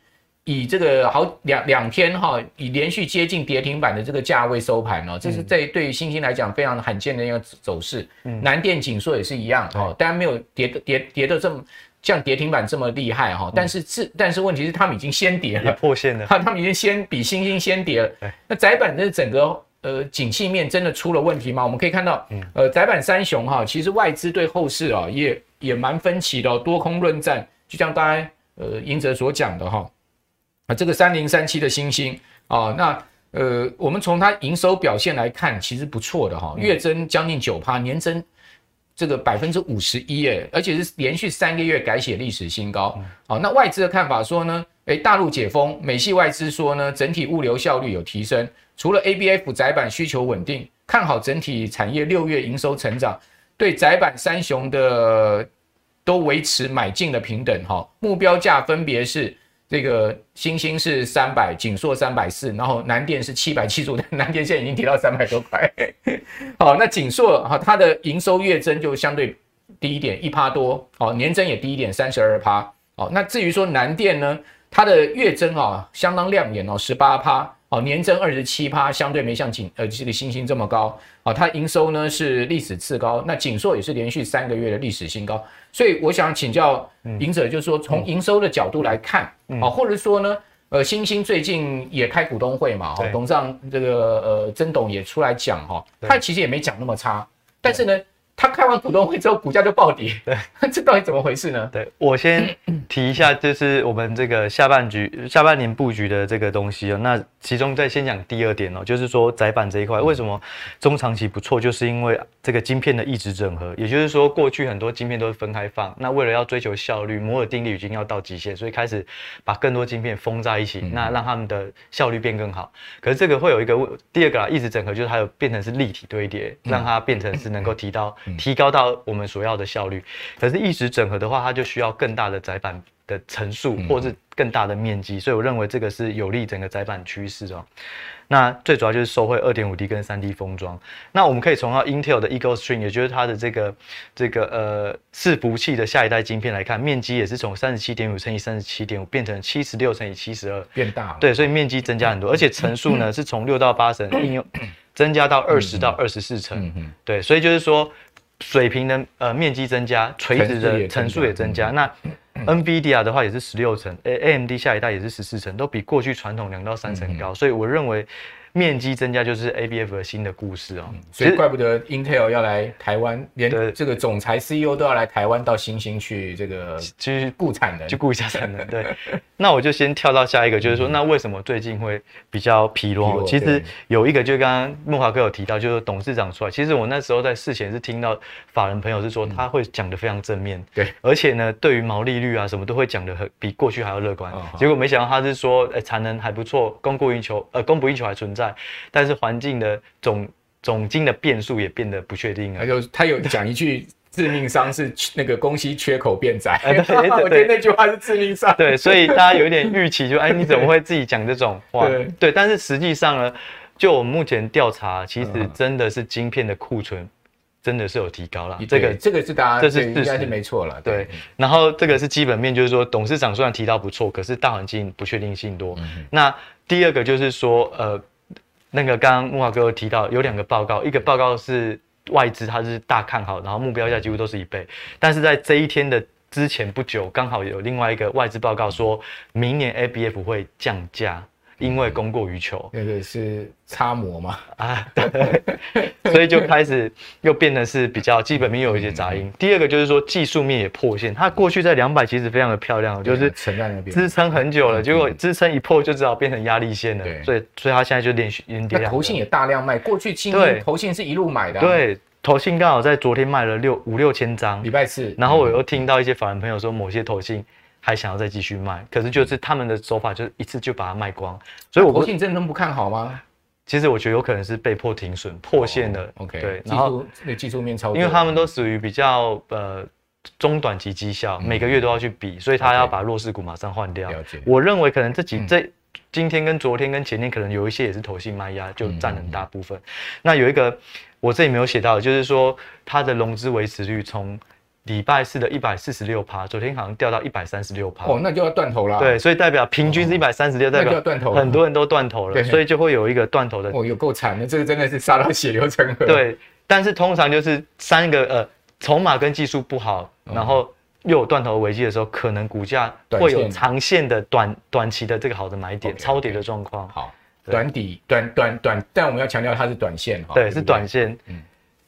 [0.46, 8.08] 以这个好两两天哈，以连续接近跌停板的这个价位收盘哦，这是在对于欣兴来讲非常罕见的一个走势。
[8.24, 11.64] 嗯，南电景硕也是一样哦，当然没有跌跌跌的这么
[12.02, 18.12] 像跌停板这么厉害哈，但是是但是问题是他们已经先跌了，破线了，他 他们已经先比星星先跌了。
[18.48, 21.64] 那窄板的整个呃景气面真的出了问题吗？
[21.64, 29.90] 我们可以看到，呃窄板三雄哈，其实外资对后市啊也也蛮分歧的，多空论战，就像刚才呃英哲所讲的哈。
[30.68, 38.22] 啊这个三零三七的星星啊，那呃，我们从它营收表现来看，其实不错的哈，月增将近九趴，年增
[38.96, 42.98] 这个百分之五十一诶，而且是连续三个月改写历史新高。
[43.28, 53.20] 好，那外资的看法说呢，诶，大陆解封，美系外资说呢，整体物流效率有提升，除了 ABF 载板需求稳定，看好整体产业六月营收成长，
[53.58, 55.48] 对窄板三雄的
[56.04, 59.36] 都维持买进的平等哈，目标价分别是。
[59.72, 65.72] 这个星星是三百，景硕三百四，然后南电是七百七十五， 南电现在已经提到三百多块。
[66.60, 69.34] 好，那景硕哈，它的营收月增就相对
[69.80, 72.60] 低一点，一趴多，哦，年增也低一点，三十二趴。
[72.98, 74.38] 哦，那至于说南电呢，
[74.70, 81.00] 它的月增啊相当亮眼哦，十八趴，哦，年增二十七趴，相对没像景呃这个星星这么高。
[81.24, 90.38] 啊，它营收呢是历史次高，那景硕也是连续三个月的历史新高，所以我想请教赢者，就是说从营收的角度来看，啊、嗯，或者说呢，
[90.70, 97.26] 呃，星星最近也开股东会嘛，哦，董事长这个呃曾董也出来讲哈，他其实也没讲那么差，
[97.62, 97.98] 但是呢。
[98.42, 100.36] 他开完股东会之后，股价就暴跌，对，
[100.74, 101.70] 这到底怎么回事呢？
[101.72, 102.56] 对，我先
[102.90, 106.98] 提一下， 就是我们这个下半局、下半年布局的这个东西哦。
[106.98, 110.42] 那其中再先讲第二点哦，就是说窄板这一块为什么
[110.80, 119.06] 中长期不错，就是因为这个晶片的异质整合，也就是说过去很多晶片都是分开放，那为了要追求效率，摩尔定律已经要到极限，所以开始
[119.44, 122.72] 把更多晶片封在一起，那让他们的效率变更好。
[123.00, 123.78] 可是这个会有一个
[124.12, 128.16] 第二个啊，异质整合就是它有变成是立体堆叠，让它变成是能够提到。
[128.38, 130.04] 提高到我们所要的效率，
[130.40, 137.64] 可是异质整合的话，它就需要更大的载板的层数，或是更大的面积，所以我认为这个是有利整个载板趋势哦。
[138.32, 140.80] 那最主要就是受惠二点五 D 跟三 D 封装。
[141.12, 143.76] 那我们可以从 Intel 的 Eagle Stream，也就是它的这个
[144.16, 151.18] 这个呃伺服器的下一代晶片来看，面积也是从三十七点五乘以三十七点五变成七十六乘以七十二，变大了。
[151.20, 154.46] 对，所以面积增加很多，而且层数呢是从六到八层应用
[154.96, 156.74] 增加到二十到二十四层。
[157.04, 157.92] 对，所以就是说。
[158.44, 161.70] 水平的呃面积增加，垂直的层数也增加。
[161.70, 161.88] 那
[162.34, 167.34] NVIDIA 的话也是十六层，AMD 下一代也是十四层，都比过去传统两到三层高。
[167.34, 168.06] 所以我认为。
[168.54, 178.66] 面积增加就是 ABF 的新的故事哦，所以怪不得 Intel 要来台湾，连这个总裁 CEO 都要来台湾到新兴去这个去顾产能，去顾一下产能。
[178.68, 178.86] 对，
[179.38, 183.26] 那我就先跳到下一个，就是说，那为什么最近会比较疲弱？
[183.26, 186.52] 其实有一个，就刚刚木华哥有提到，就是董事长出来。
[186.52, 194.34] 其实我那时候在事前是听到法人朋友是说，他会讲的非常正面，对，而且呢，对于毛利率啊什么都会讲的很比过去还要乐观。
[194.58, 198.41] 结果没想到他是说，哎，产能还不错，供过于求，呃，供不应求还存在。
[198.42, 198.56] 在，
[198.90, 200.28] 但是环境的总
[200.64, 202.60] 总金的变数也变得不确定了。
[202.60, 206.60] 他就他有讲一句致命伤是那个供需缺口变窄。
[207.24, 208.54] 我觉得那句话是致命伤。
[208.58, 211.88] 对，所以大家有一点预期就，就哎，你怎么会自己讲这种话？
[211.88, 213.34] 对，对，但是实际上呢，
[213.78, 217.08] 就我们目前调查，其实真的是晶片的库存
[217.64, 218.60] 真的是有提高了。
[218.68, 220.82] 这个这个是大家这是应该是没错了。
[220.82, 225.76] 对，然后这个是基本面，就是说董事长虽然提到不错，可是大环境不确定性多。
[226.10, 226.36] 那
[226.68, 228.00] 第二个就是说，呃。
[228.72, 231.80] 那个刚刚慕华哥提到有两个报告，一个报告是
[232.12, 239.00] 外资它是大看好，然后目标价几乎都是一倍，但是在这一天的之前不久，刚好有另外一个外资报告说，
[239.34, 241.24] 明年 ABF 会降价。
[241.62, 245.42] 因为供过于求，那个是擦膜嘛啊，对，
[246.12, 249.32] 所以就开始又变得是比较基本面有一些杂音。
[249.38, 257.04] 第二个就是说技术面也破线，它过去在两百其实非常的漂亮，就是撑在那边支撑很久了，结果支撑一破就只好变成压力线了。
[257.04, 258.80] 对，所以所以它现在就连续连跌。
[258.80, 261.60] 那投信也大量卖，过去今天投信是一路买的。
[261.60, 265.14] 对，投信刚好在昨天卖了六五六千张，礼拜四。
[265.18, 267.46] 然后我又听到一些法人朋友说，某些投信。
[267.84, 271.38] 还想要再继续卖，可是就是他们的手法就是一次就把它卖光，
[271.72, 273.20] 所以我投信真的不看好吗？
[273.66, 276.14] 其实我觉得有可能是被迫停损破线的。
[276.18, 279.84] OK，对，然后那技术面操作，因为他们都属于比较呃
[280.38, 284.12] 中短期绩效，每个月都要去比，所以他要把弱势股马上换掉。
[284.12, 284.42] 了解。
[284.46, 285.68] 我认为可能这几这
[286.12, 289.80] 今天跟昨天跟前天可能有一些也是投信卖压，就占很大部分。
[290.22, 290.78] 那有一个
[291.20, 294.40] 我这里没有写到，就是说它的融资维持率从。
[294.86, 298.08] 礼拜四的一百四十六趴，昨天好像掉到一百三十六趴。
[298.08, 298.98] 哦，那就要断头了。
[298.98, 303.70] 对，所以代表平均是一百三十六，代表断头，很多人都断头了，所以就会有一个断头的。
[303.72, 306.08] 哦，有够惨的，这个真的是杀到血流成河。
[306.08, 310.68] 对，但是通常就是三个呃，筹码跟技术不好，然后
[311.04, 316.90] 又有断头危机的时候，可能股价会有长线的短短期的这个好的买点，超跌的状况。
[316.90, 317.14] 好，
[317.46, 320.34] 短底短短短，但我们要强调它是短线哈。
[320.34, 321.16] 对，是短线。
[321.28, 321.40] 嗯。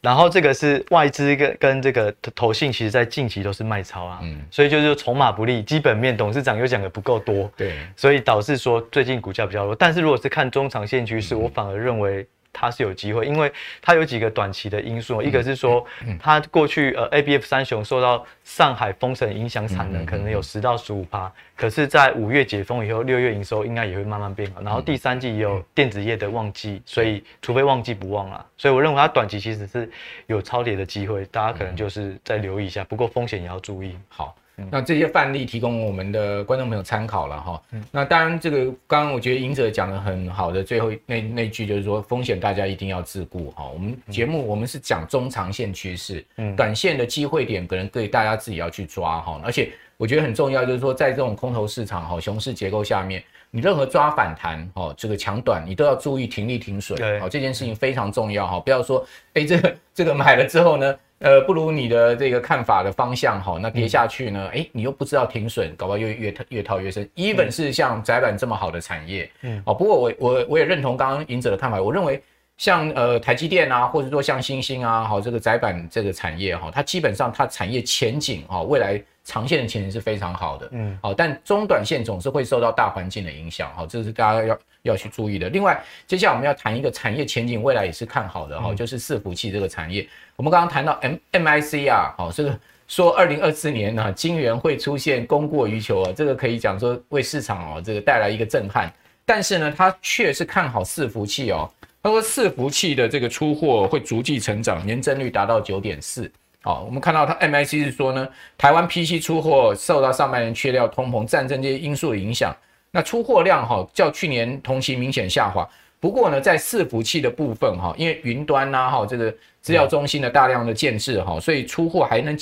[0.03, 9.73] 然后这个是外资跟跟这个投信，其实在近期都是卖超啊，嗯，所以就是筹码不利，基本面董事长又讲的不够多，对，所以导致说最近股价比较弱。
[9.73, 12.27] 但是如果是看中长线趋势，我反而认为。
[12.53, 15.83] 它是有机会，因为它有几个短期的因素，一个是说，
[16.19, 29.91] 它过去呃 ABF 三雄受到上海封城影响，产能可能有十到十五趴，可是，在五月解封以后，六月营收应该也会慢慢变好，然后第三季也有电子业的旺季，所以除非旺季不旺啦，所以我认为它短期其实是
[30.27, 33.97] 有超跌的机会，大家可能就是再留意一下，不过风险也要注意。
[34.07, 34.35] 好。
[34.69, 37.61] 那这些范例提供我们的观众朋友参考了哈。
[37.91, 43.67] 那当然，这个刚刚我觉得赢者讲的很好的最后那那句就是说，风险大家一定要自顾哈。
[43.73, 46.23] 我们节目我们是讲中长线趋势，
[46.55, 49.41] 短线的机会点可能对大家自己要去抓哈。
[49.43, 53.23] 而且我觉得很重要就是说，在这种空头市场哈熊市结构下面，
[53.55, 56.97] 你任何抓反弹哦，这个抢短你都要注意停利停损。
[56.97, 60.95] 对，好，这件事情非常重要哈，不要说哎这个这个买了之后呢。
[61.19, 64.49] 呃，不如你的这个看法的方向哈，那跌下去呢？
[64.53, 67.09] 哎、嗯，你又不知道停损，搞不好又越套越套越深。
[67.15, 72.21] even 是像窄板这么好的产业，嗯，哦，不过我我我也认同刚刚赢者的看法，我认为
[72.57, 84.59] 像呃台积电啊，或者说像星星啊，好这个窄板这个产业哈，它基本上它产业前景哈，未来长线的前景是非常好的，嗯，好，但中短线总是会受到大环境的影响，好，这是大家要。
[84.83, 85.47] 要去注意的。
[85.47, 90.05] 另外，接下来我们要谈一个产业前景，未来也是看好的哈，就是伺服器这个产业。
[90.35, 98.91] 我们刚刚谈到 M M I C 啊，好，这个说二零二四年呢，晶圆会出现供过于求啊，这个可以讲说为市场哦这个带来一个震撼。
[99.23, 101.71] 但是呢，它却是看好伺服器哦。
[102.01, 106.29] 他说伺服器的这个出货会逐季成长，年增率达到九点四。
[106.65, 108.25] 好，我们看到它 M I C 是说呢，
[108.57, 112.55] 台湾 P C 出货受到上半年缺料、通膨、战争这些因素的影响。
[112.89, 115.67] 那出货量哈较去年同期明显下滑，
[115.99, 122.37] 不过呢，在伺服器的部分哈，因为云端呐哈这个资料中心的大量的建置哈，所以出货还能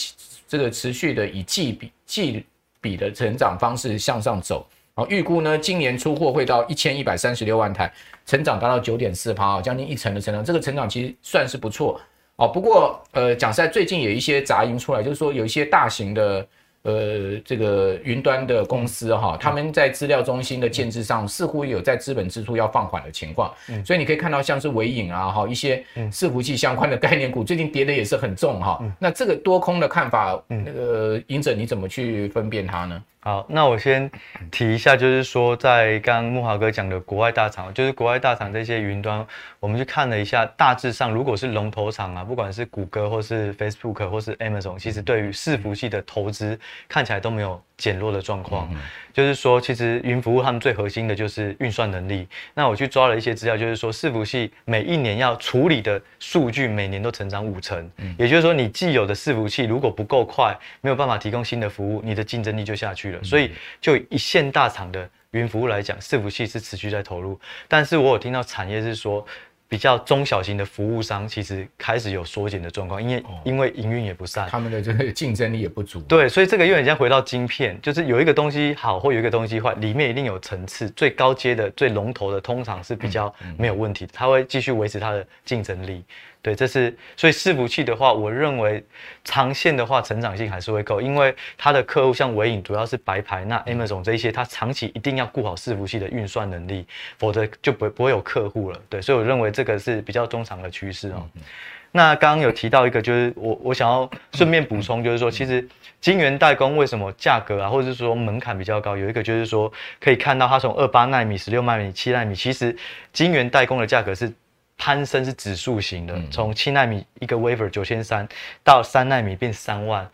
[0.47, 2.45] 这个持续的以季比季
[2.79, 4.63] 比的成长方式向上走。
[4.93, 7.91] 啊，预估呢今年出货会到一千一百三十六万台，
[8.27, 11.99] 成长达到九点四趴啊，将近一成的成长，这个成长其实算是不错
[12.41, 12.47] 哦。
[12.47, 16.45] 不过呃，讲实在，最近有一些杂音出来，就是说有一些大型的。
[16.83, 23.53] 呃，这个云端的公司哈，他们在资料中心的建置上似乎有在资本支出要放缓的情况，
[23.85, 28.83] 所以你可以看到像是微影啊哈，一些伺服器相关的概念股最近跌的也是很重哈。
[28.97, 33.03] 那这个多空的看法，那个赢者你怎么去分辨它呢？
[33.23, 34.09] 好，那我先
[34.49, 39.23] 提一下，就是说，在刚刚慕华哥讲的国外大厂，就是国外大厂这些云端，
[39.59, 48.69] 我们去看了一下，大致上如果是龙头厂啊，不管是谷歌或是 Facebook 或是 Amazon，其实对于伺服器的投资看起来都没有减弱的状况。
[49.11, 52.25] 就是说，其实云服务他们最核心的就是运算能力。
[52.53, 63.23] 那我去抓了一些资料，就是说，伺服器每一年要处理的数据每年都成长五成，也就是说，你既有的伺服器如果不够快，没有办法提供新的服务，你的竞争力就下去了。
[63.23, 67.37] 所以，就一线大厂的云服务来讲，伺服器是持续在投入。
[67.67, 69.25] 但是我有听到产业是说，
[69.71, 76.01] 比较中小型的服务商其实开始有缩减的状况，因为因为营运也不善，他们的这个竞争力也不足。
[76.01, 80.89] 对，所以这个有点像回到晶片，就是有一个东西好或有一个东西坏，里面一定有层次。
[80.89, 86.03] 最高阶的、最龙头的，通常是比较没有问题的，它会继续维持它的竞争力。
[86.43, 88.83] 对，这是所以伺服器的话，我认为
[89.23, 96.87] 长线的话成长性还是会够，因为它的客户像微影主要是白牌，那 Amazon 这一些，它长期一定要顾好伺服器的运算能力，
[97.19, 98.81] 否则就不不会有客户了。
[98.89, 101.27] 对，所以我认为这个是比较中长的趋势哦。
[101.91, 105.63] 那刚刚有提到一个，就是我我想要顺便补充，就是说其实
[105.99, 112.75] 晶圆代工为什么价格啊，或者是说门槛比较高，有一个就是说可以看到它从二八纳米、十六纳米、七纳米，其实
[113.13, 114.33] 晶圆代工的价格是。
[114.83, 118.27] 攀升是指数型的，从七纳米一个 wafer 九千三
[118.63, 120.09] 到三纳米变三万，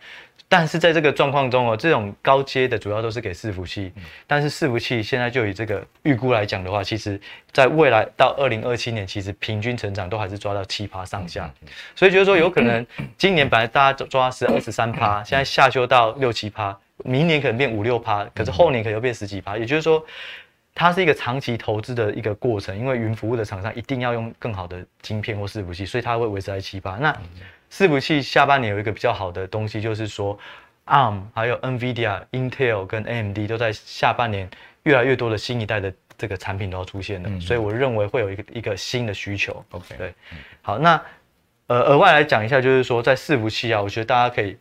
[0.46, 3.90] 但是在这个状况中哦，这种高阶的主要都是给伺服器，
[4.26, 7.18] 但是伺服器现在就以这个预估来讲的话，其实
[7.50, 11.50] 在未来到二零二七年，其实平均成长都还是抓到七趴上下，
[11.96, 20.04] 所以就是说有可能 今年本来大家抓是二十三趴，现在下修到六七趴，明年可能变五六趴，可是后年可能又变十几趴，也就是说。
[20.78, 26.92] 它是一个长期投资的一个过程，因为云服务的厂商一定要用更好的晶片或伺服器，所以它会维持在七八。
[26.98, 27.12] 那
[27.68, 30.38] 伺服器下半年有一个比较好的东西，就是说
[30.86, 34.48] ，ARM 还有 NVIDIA、Intel 跟 AMD 都在下半年
[34.84, 39.64] 越来越多的新一代的这个产品都要出现了，嗯、所以我认为会有一个一个新的需求。
[39.72, 40.14] OK，对，
[40.62, 41.02] 好，那
[41.66, 44.56] 呃额外来讲一下，就是说在伺服器啊，我觉得大家可以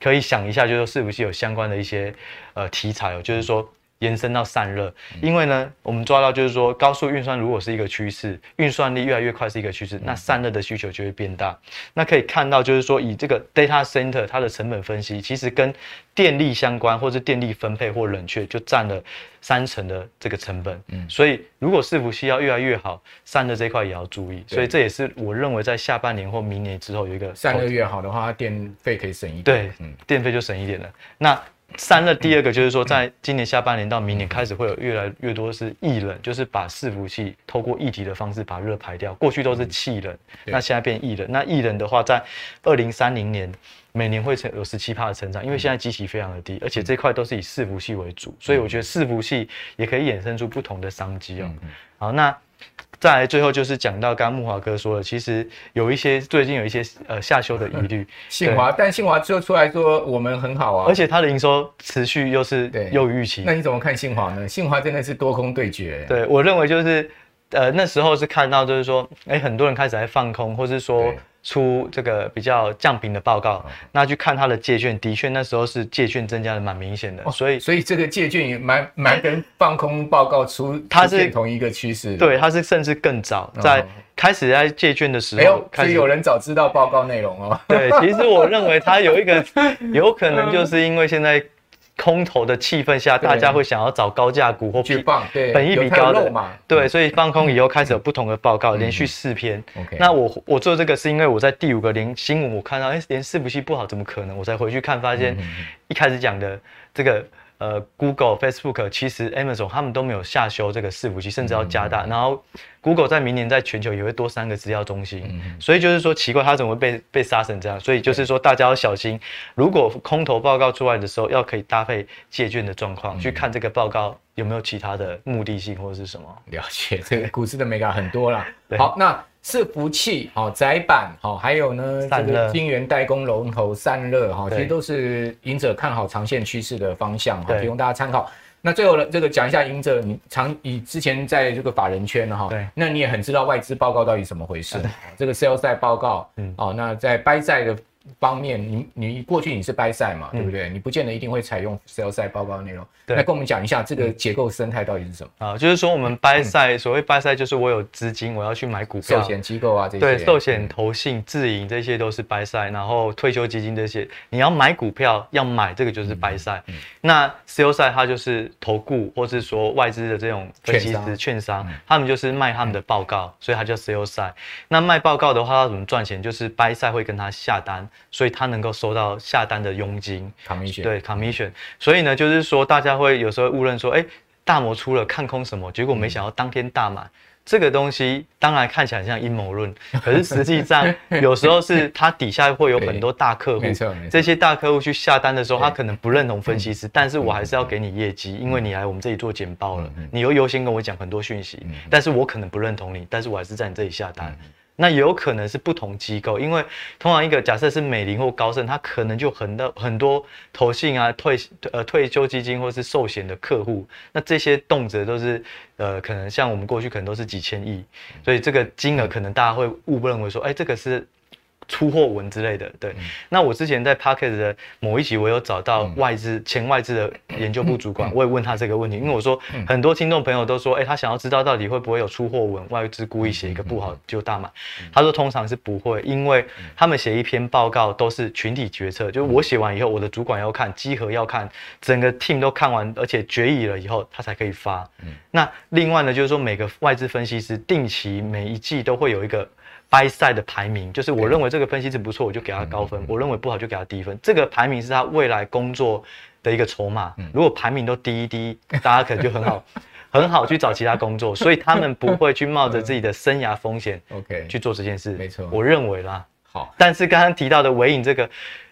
[0.00, 2.14] 可以想一下，就是说伺服器有相关的一些
[2.54, 3.70] 呃题材哦，就是说。
[4.00, 4.92] 延伸到散热，
[5.22, 11.56] 因为呢，我们抓到就是说，高速运算如果是一个趋势，运算力越来越快是一个趋势，那散热的需求就会变大。
[11.92, 15.72] 那可以看到就是说，以这个 data center 它的成本分析，其实跟
[16.14, 19.02] 电力相关，或是电力分配或冷却，就占了
[19.42, 20.82] 三成的这个成本。
[20.88, 24.42] 嗯，所以如果伺服器要越来越好，散热这一块也要注意。
[24.46, 29.44] 所以这也是我认为在下半年或明年之后有一个散热越好的话，电费可以省一点。
[29.44, 30.90] 对，嗯，电费就省一点了。
[31.18, 31.38] 那
[31.76, 39.14] 散热第二个就是说，在今年下半年到明年开始会有越来越多是液冷，就是把伺服器透过液体的方式把热排掉。
[39.14, 40.16] 过去都是气冷，
[40.46, 41.26] 那现在变液冷。
[41.30, 42.22] 那液冷的话，在
[42.62, 43.50] 二零三零年
[43.92, 51.50] 每年会成有十七趴的成长，因为现在机器非常的低，而且这块都是以伺服器为主，所以我觉得伺服器也可以衍生出不同的商机哦。
[51.98, 52.36] 好，那。
[52.98, 58.06] 再来，最后就是讲到刚刚木华哥说的，其实有一些最近有一些呃下修的疑虑。
[58.28, 63.42] 信华，但信华就出来说我们很好啊，而且它的营收持续又是优于预期。
[63.46, 64.46] 那你怎么看信华呢？
[64.46, 66.04] 信华真的是多空对决。
[66.08, 67.10] 对，我认为就是
[67.52, 71.14] 呃那时候是看到就是说，哎，很多人开始在放空，或是说。
[71.42, 83.84] 出这个比较降频的报告，那去看它的借券，的确那时候是借券增加的蛮明显的，哦、所以所以这个借券也蛮蛮跟放空报告出它是同一个趋势，对，它是甚至更早在
[84.14, 87.58] 开始在借券的时候，哦、所以有人早知道报告内容哦。
[87.66, 89.44] 对，其实我认为它有一个
[89.92, 91.42] 有可能就是因为现在。
[92.02, 94.82] 空头的气氛下，大家会想要找高价股或
[95.52, 99.62] 本益比高的嘛，对，所以放空以后开始有不同的报告，连续四篇。
[99.98, 104.36] 那我我做这个是因为我在第五个连新闻我看到，哎，连伺服器不好，怎么可能？
[104.38, 105.36] 我才回去看，发现
[105.88, 106.58] 一开始讲的
[106.94, 107.22] 这个。
[107.60, 112.06] 呃，Google、Facebook，其实 Amazon 他们都没有下修这个伺服器，甚至要加大。
[112.06, 112.42] 嗯、然后
[112.80, 117.78] Google 在明年在全球也会多三个资料中心，嗯、所以就是说奇怪，它怎么会被被杀成这样？
[117.78, 119.20] 所以就是说大家要小心，
[119.54, 126.26] 如果空头报告出来的时候，要可以搭配借券的状况、嗯、去看这个报告有没有其他的目的性或者是什么。
[126.46, 128.48] 了解，这个股市的美感很多啦。
[128.78, 129.22] 好，那。
[129.44, 138.30] 伺服器、好载板、好还有呢，这个晶圆代工龙头散热哈，其实都是赢者看好长线趋势的方向哈，提供大家参考。
[138.62, 144.78] 那最后呢，这个讲一下赢者，你长以之前在这个法人圈哈，对，那你也很知道外资报告到底怎么回事。
[145.16, 147.76] 这个 sell side 报告，嗯，哦，那在 buy 的。
[148.18, 150.68] 方面，你你过去你是 buy side 嘛，对不对？
[150.70, 152.86] 你不见得一定会采用 sell side 报告的内容。
[153.06, 155.46] 对，那跟我们讲一下这个结构生态到底是什么？
[155.46, 160.00] 啊，就是说我们 buy side，所谓 buy side 就是我有资金，我要去买股票，寿险机构啊这些。
[160.00, 166.62] 对，寿险、投信、自营这些都是 buy side，然后退休基金这些，你要买股票要买这个就是 buy side。
[167.00, 174.32] 那 sell side 它就是投顾或是说外资的这种分析师、券商，他们就是卖他们的报告，所以它叫 sell side。
[174.68, 176.22] 那卖报告的话要怎么赚钱？
[176.22, 178.70] 就是 buy side 会跟他下单，所以他能够。
[178.80, 180.82] 收到下单的佣金，commission。
[180.82, 184.02] 对 commission，所以呢，就是说大家会有时候误认说，哎，
[184.42, 187.02] 大摩出了看空什么，结果没想到当天大买，
[187.44, 190.86] 这个东西当然看起来像阴谋论， 可是实际上
[191.20, 201.58] 有时候是它底下会有很多大客户，没错，这些大客户去下单的时候，他可能不认同分析师，但是我还是要给你业绩，因为你来我们这里做简报了，你又优先跟我讲很多讯息，
[201.90, 204.34] 但是我可能不认同你，但是我还是在你这里下单。
[204.80, 206.64] 那有可能是不同机构，因为
[206.98, 211.38] 通常一个假设是美林或高盛，它可能就很多很多投信啊、退
[211.70, 215.44] 呃退休基金或是寿险的客户，那这些动辄都是
[215.76, 217.84] 呃可能像我们过去可能都是几千亿，
[218.24, 221.06] 所以这个金额可能大家会误认为说，哎，这个是。
[221.70, 222.90] 出货文之类的，对。
[222.98, 234.48] 嗯、那我之前在 Pocket 的某一集，我有找到外资、嗯、前外资的研究部主管，嗯、我也问他这个问题，因为我说、嗯、很多听众朋友都说，哎、欸，他想要知道到底会不会有出货文，外资故意写一个不好就大买。
[234.82, 236.44] 嗯、他说通常是不会，因为
[236.74, 241.48] 他们写一篇报告都是群体决策，就是我写完以后，我的主管要看，稽核要看，
[241.80, 244.84] 整个 team 都看完，而且决议了以后，他才可以发。
[245.04, 249.48] 嗯、那另外呢，就是说每个外资分析师定期每一季都会有一个。
[249.90, 254.16] Buy side 的排名，就是我认为这个分析是不错，我就给他高分；我认为不好就给他低分。
[254.22, 256.02] 这个排名是他未来工作
[256.42, 257.12] 的一个筹码。
[257.32, 259.64] 如果排名都低一低，大家可能就很好，
[260.10, 261.34] 很好去找其他工作。
[261.34, 265.12] 所以他们不会去冒着自己的生涯风险，OK 去做这件事。
[265.12, 266.24] 没错，我认为啦。
[266.52, 268.28] 好，但是刚刚提到的尾影这个。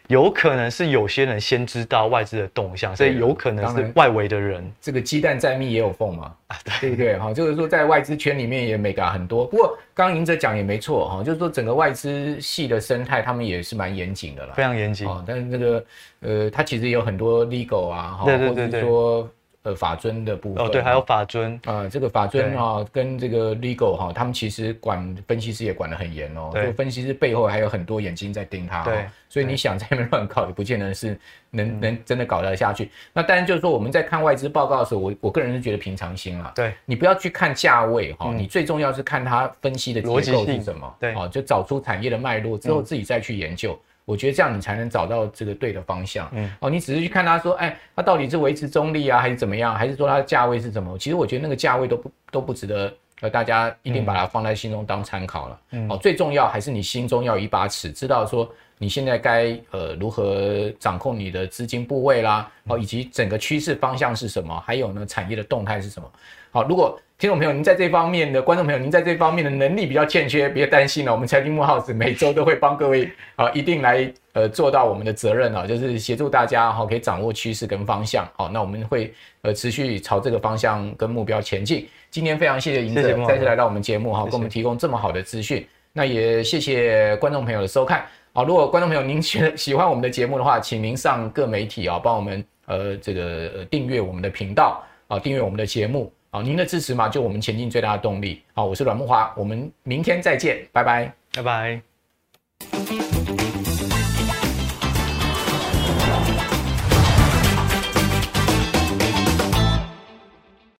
[0.08, 4.68] 有可能是有些人先知道外资的动向，所以有可能是外围的人。
[4.80, 7.16] 这个鸡蛋再密也有缝嘛，啊，对不对？
[7.18, 9.44] 哈，就是说在外资圈里面也没嘎很多。
[9.46, 15.08] 不过刚刚赢者讲也没错哈，就是说整个外资系的生态，他们也是蛮严谨的啦，非常严谨。
[15.26, 15.84] 但是这个
[16.20, 19.30] 呃，它其实有很多 legal 啊，对对对对，说。
[19.64, 26.50] 呃，法尊的部分哦，对，还有法尊啊、呃，这个法尊啊，跟这个 legal 哈、啊，他们其实管分析师也管得很严哦。
[26.54, 28.84] 对，分析师背后还有很多眼睛在盯他、哦。
[28.84, 31.18] 对，所以你想在那边乱搞，也不见得是
[31.50, 32.84] 能能真的搞得下去。
[32.84, 36.52] 嗯、那当然就是说，我们在看外资报告的时候，我我个人是觉得平常心啦。
[36.54, 40.94] 对，你不要去看价位哈、你最重要是看它分析的结构是什么。
[41.00, 43.72] 对，哦，就找出产业的脉络之后，自己再去研究。
[43.72, 46.26] 嗯我觉得这样你才能找到这个对的方向。
[46.32, 49.74] 嗯，哦，你只是去看他说，哎，他到底是维持中立啊，还是怎么样？
[49.74, 50.96] 还是说它的价位是怎么？
[50.96, 52.90] 其实我觉得那个价位都不都不值得，
[53.20, 55.60] 呃，大家一定把它放在心中当参考了。
[55.72, 66.10] 嗯，哦，最重要还是你心中要有一把尺，知道说你现在该呃如何掌控你的资金部位啦，哦，以及整个趋势方向是什么，还有呢产业的动态是什么。
[66.58, 78.26] 好，如果听众朋友您在这方面的观众朋友您在这方面的能力比较欠缺，别担心了，我们财经慕 House 每周都会帮各位啊，一定来呃做到我们的责任啊，就是协助大家哈，可以掌握趋势跟方向。
[78.36, 81.86] 好，那我们会呃持续朝这个方向跟目标前进。
[82.10, 85.64] 今天非常谢谢银者再次来到我们节目哈，给我们提供这么好的资讯。
[85.92, 88.04] 那也谢谢观众朋友的收看。
[88.32, 96.12] 好，如果观众朋友您喜 喜欢我们的节目的话，请您上各媒体啊，帮我们呃这个订阅我们的频道啊，订阅我们的节目。
[96.30, 98.42] 好，您的支持嘛，就我们前进最大的动力。
[98.52, 101.87] 好，我是阮木华，我们明天再见，拜拜，拜拜。